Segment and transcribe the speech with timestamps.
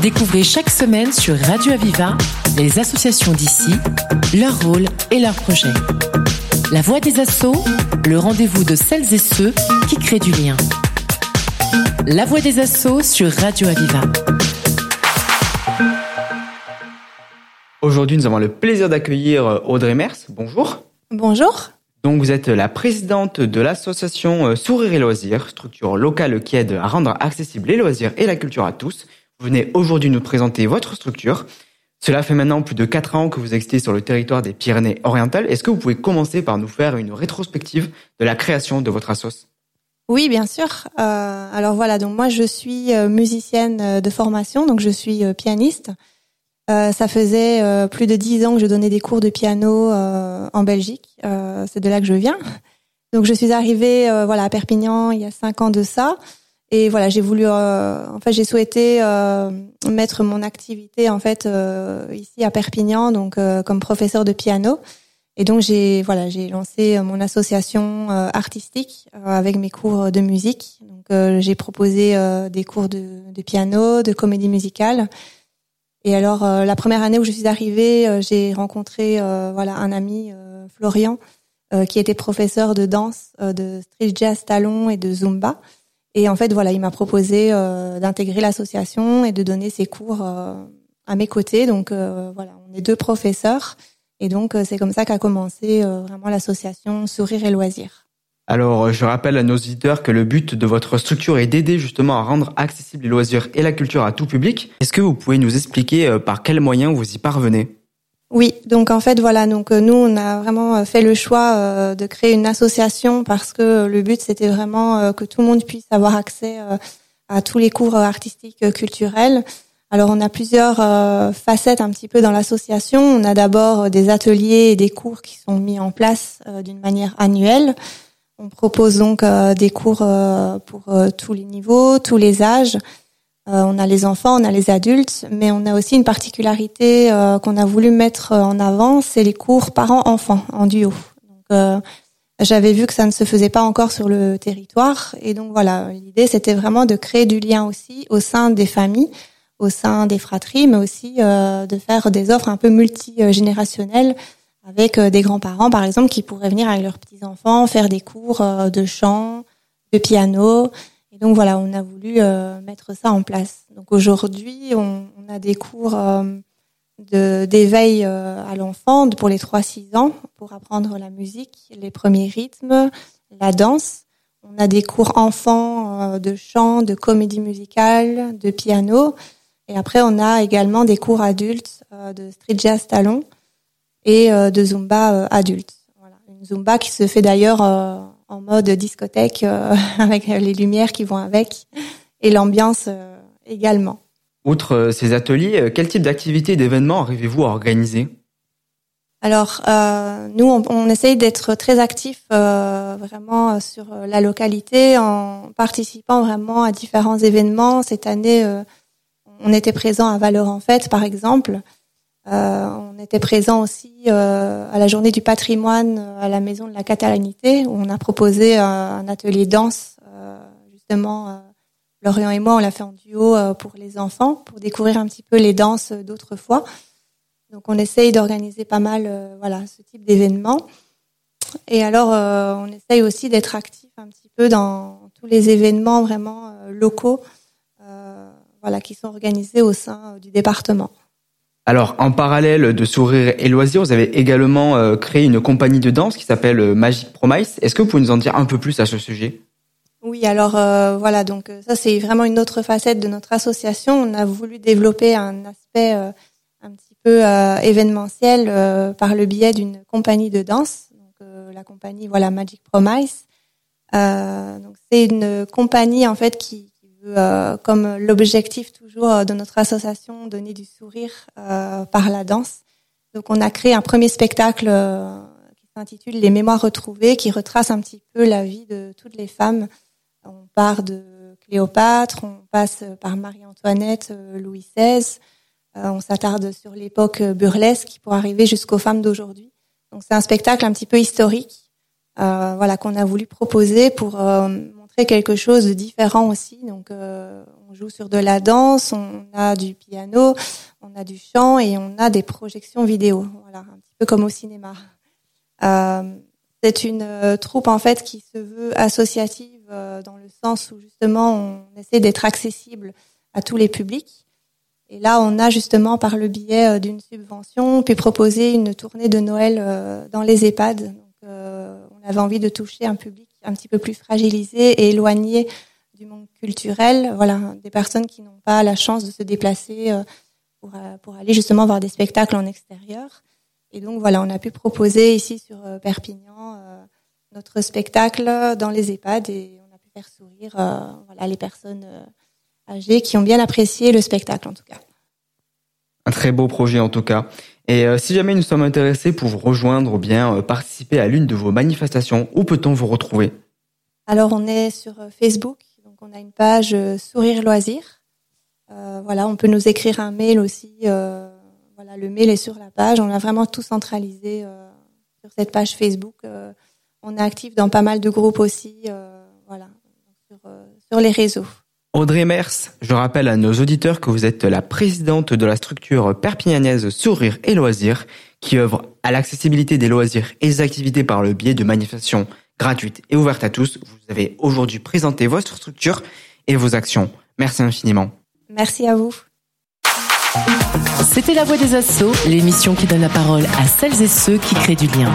[0.00, 2.16] Découvrez chaque semaine sur Radio Aviva
[2.56, 3.72] les associations d'ici,
[4.34, 5.72] leur rôle et leurs projets.
[6.72, 7.62] La voix des assauts,
[8.08, 9.52] le rendez-vous de celles et ceux
[9.88, 10.56] qui créent du lien.
[12.06, 14.00] La voix des assauts sur Radio Aviva.
[17.82, 20.16] Aujourd'hui, nous avons le plaisir d'accueillir Audrey Mers.
[20.30, 20.84] Bonjour.
[21.10, 21.70] Bonjour.
[22.02, 26.88] Donc, vous êtes la présidente de l'association Sourire et Loisirs, structure locale qui aide à
[26.88, 29.06] rendre accessibles les loisirs et la culture à tous.
[29.42, 31.46] Vous venez aujourd'hui nous présenter votre structure.
[31.98, 35.46] Cela fait maintenant plus de 4 ans que vous existez sur le territoire des Pyrénées-Orientales.
[35.50, 39.10] Est-ce que vous pouvez commencer par nous faire une rétrospective de la création de votre
[39.10, 39.48] assos?
[40.08, 40.86] Oui, bien sûr.
[41.00, 45.24] Euh, alors voilà, donc moi je suis euh, musicienne euh, de formation, donc je suis
[45.34, 45.90] pianiste.
[46.68, 51.16] ça faisait plus de 10 ans que je donnais des cours de piano en Belgique.
[51.24, 52.38] C'est de là que je viens.
[53.12, 56.16] Donc je suis arrivée voilà à Perpignan il y a 5 ans de ça.
[56.74, 59.50] Et voilà, j'ai voulu, euh, en fait, j'ai souhaité euh,
[59.86, 64.80] mettre mon activité en fait euh, ici à Perpignan, donc comme professeur de piano.
[65.36, 70.78] Et donc j'ai voilà, j'ai lancé mon association artistique avec mes cours de musique.
[70.82, 72.14] Donc j'ai proposé
[72.50, 75.08] des cours de, de, piano, de comédie musicale.
[76.04, 80.32] Et alors la première année où je suis arrivée, j'ai rencontré voilà un ami
[80.76, 81.18] Florian
[81.88, 85.62] qui était professeur de danse, de street jazz, talon et de zumba.
[86.14, 90.22] Et en fait, voilà, il m'a proposé euh, d'intégrer l'association et de donner ses cours
[90.22, 90.54] euh,
[91.06, 91.66] à mes côtés.
[91.66, 93.76] Donc euh, voilà, on est deux professeurs.
[94.20, 98.06] Et donc c'est comme ça qu'a commencé vraiment l'association Sourire et Loisirs.
[98.46, 102.18] Alors, je rappelle à nos auditeurs que le but de votre structure est d'aider justement
[102.18, 104.70] à rendre accessibles les loisirs et la culture à tout public.
[104.80, 107.81] Est-ce que vous pouvez nous expliquer par quels moyens vous y parvenez?
[108.32, 111.52] Oui, donc en fait voilà, donc euh, nous on a vraiment euh, fait le choix
[111.54, 115.64] euh, de créer une association parce que le but c'était vraiment que tout le monde
[115.64, 116.56] puisse avoir accès
[117.28, 119.44] à tous les cours artistiques culturels.
[119.90, 120.76] Alors on a plusieurs
[121.34, 123.02] facettes un petit peu dans l'association.
[123.02, 127.14] On a d'abord des ateliers et des cours qui sont mis en place d'une manière
[127.18, 127.74] annuelle.
[128.38, 130.06] On propose donc des cours
[130.64, 130.84] pour
[131.18, 132.78] tous les niveaux, tous les âges.
[133.48, 137.10] Euh, on a les enfants, on a les adultes, mais on a aussi une particularité
[137.10, 140.92] euh, qu'on a voulu mettre en avant, c'est les cours parents-enfants en duo.
[141.50, 141.80] Euh,
[142.38, 145.88] j'avais vu que ça ne se faisait pas encore sur le territoire, et donc voilà,
[145.90, 149.10] l'idée c'était vraiment de créer du lien aussi au sein des familles,
[149.58, 154.14] au sein des fratries, mais aussi de faire des offres un peu multigénérationnelles
[154.66, 158.42] avec des grands-parents, par exemple, qui pourraient venir avec leurs petits-enfants faire des cours
[158.72, 159.44] de chant,
[159.92, 160.70] de piano,
[161.22, 163.66] donc voilà, on a voulu euh, mettre ça en place.
[163.76, 166.24] Donc aujourd'hui, on, a des cours euh,
[166.98, 172.90] d'éveil euh, à l'enfant pour les 3-6 ans pour apprendre la musique, les premiers rythmes,
[173.40, 174.02] la danse.
[174.42, 179.14] On a des cours enfants de chant, de comédie musicale, de piano.
[179.68, 181.84] Et après, on a également des cours adultes
[182.16, 183.22] de street jazz talon
[184.04, 185.72] et de zumba adulte.
[186.00, 186.16] Voilà.
[186.28, 187.62] Une zumba qui se fait d'ailleurs
[188.32, 191.66] en mode discothèque euh, avec les lumières qui vont avec
[192.20, 193.16] et l'ambiance euh,
[193.46, 194.00] également.
[194.44, 198.08] Outre euh, ces ateliers, quel type d'activités et d'événements arrivez-vous à organiser?
[199.24, 199.62] Alors,
[200.34, 207.18] nous, on, essaye d'être très actifs vraiment sur la localité en participant vraiment à différents
[207.18, 207.84] événements.
[207.84, 208.44] Cette année,
[209.38, 211.60] on était présent à Valeur en Fête, par exemple.
[212.28, 216.72] Euh, on était présent aussi euh, à la journée du patrimoine à la maison de
[216.72, 219.96] la Catalanité où on a proposé un atelier danse
[220.72, 221.42] justement
[222.00, 225.22] Lorient et moi on l'a fait en duo pour les enfants pour découvrir un petit
[225.22, 226.64] peu les danses d'autrefois.
[227.50, 230.66] Donc on essaye d'organiser pas mal voilà ce type d'événements.
[231.66, 236.54] Et alors on essaye aussi d'être actif un petit peu dans tous les événements vraiment
[236.70, 237.20] locaux
[238.60, 240.90] voilà qui sont organisés au sein du département.
[241.64, 245.90] Alors, en parallèle de Sourire et Loisirs, vous avez également euh, créé une compagnie de
[245.90, 247.60] danse qui s'appelle euh, Magic Promise.
[247.62, 249.40] Est-ce que vous pouvez nous en dire un peu plus à ce sujet?
[250.02, 253.94] Oui, alors euh, voilà, donc ça c'est vraiment une autre facette de notre association.
[254.02, 257.20] On a voulu développer un aspect un petit peu
[257.62, 260.88] événementiel par le biais d'une compagnie de danse.
[260.90, 263.26] Donc, la compagnie, voilà, Magic Promise.
[263.92, 266.71] donc c'est une compagnie en fait qui,
[267.04, 272.60] euh, comme l'objectif toujours euh, de notre association, donner du sourire euh, par la danse.
[273.12, 274.66] Donc on a créé un premier spectacle
[275.56, 279.26] qui s'intitule Les Mémoires retrouvées, qui retrace un petit peu la vie de toutes les
[279.26, 279.66] femmes.
[280.24, 281.02] On part de
[281.40, 285.18] Cléopâtre, on passe par Marie-Antoinette, Louis XVI,
[285.74, 289.52] on s'attarde sur l'époque burlesque pour arriver jusqu'aux femmes d'aujourd'hui.
[289.90, 291.70] Donc c'est un spectacle un petit peu historique,
[292.16, 294.16] voilà qu'on a voulu proposer pour
[294.96, 296.58] quelque chose de différent aussi.
[296.64, 300.34] Donc, on joue sur de la danse, on a du piano,
[300.80, 303.26] on a du chant et on a des projections vidéo.
[303.42, 304.74] Voilà, un petit peu comme au cinéma.
[306.62, 309.66] c'est une troupe en fait qui se veut associative
[310.04, 312.92] dans le sens où justement on essaie d'être accessible
[313.32, 314.26] à tous les publics.
[314.90, 319.20] Et là, on a justement par le biais d'une subvention pu proposer une tournée de
[319.20, 320.94] Noël dans les EHPAD.
[320.94, 325.48] Donc, on avait envie de toucher un public un petit peu plus fragilisé et éloigné
[325.94, 327.12] du monde culturel.
[327.16, 330.02] Voilà, des personnes qui n'ont pas la chance de se déplacer euh,
[330.60, 333.22] pour, euh, pour aller justement voir des spectacles en extérieur.
[333.70, 336.58] Et donc voilà, on a pu proposer ici sur euh, Perpignan
[337.34, 340.52] notre spectacle dans les EHPAD et on a pu faire sourire
[341.06, 341.86] voilà les personnes
[342.68, 344.78] âgées qui ont bien apprécié le spectacle en tout cas.
[346.04, 347.30] Un très beau projet en tout cas.
[347.68, 351.34] Et si jamais nous sommes intéressés pour vous rejoindre ou bien participer à l'une de
[351.34, 353.32] vos manifestations, où peut-on vous retrouver?
[354.06, 355.58] Alors on est sur Facebook
[356.02, 358.00] on a une page euh, Sourire Loisir.
[358.70, 360.74] Euh, voilà, on peut nous écrire un mail aussi.
[360.84, 361.30] Euh,
[361.76, 362.98] voilà, le mail est sur la page.
[362.98, 364.44] On a vraiment tout centralisé
[365.20, 366.16] sur cette page Facebook.
[367.02, 368.88] on est actif dans pas mal de groupes aussi.
[369.46, 369.68] voilà,
[370.90, 371.46] sur, les réseaux.
[371.94, 376.18] Audrey Mers, je rappelle à nos auditeurs que vous êtes la présidente de la structure
[376.18, 378.06] perpignanaise Sourire et Loisirs,
[378.40, 382.26] qui œuvre à l'accessibilité des loisirs et des activités par le biais de manifestations
[382.58, 383.78] gratuite et ouverte à tous.
[383.84, 386.02] Vous avez aujourd'hui présenté votre structure
[386.46, 387.10] et vos actions.
[387.38, 388.10] Merci infiniment.
[388.48, 389.14] Merci à vous.
[391.12, 394.54] C'était La Voix des Assauts, l'émission qui donne la parole à celles et ceux qui
[394.54, 395.14] créent du lien.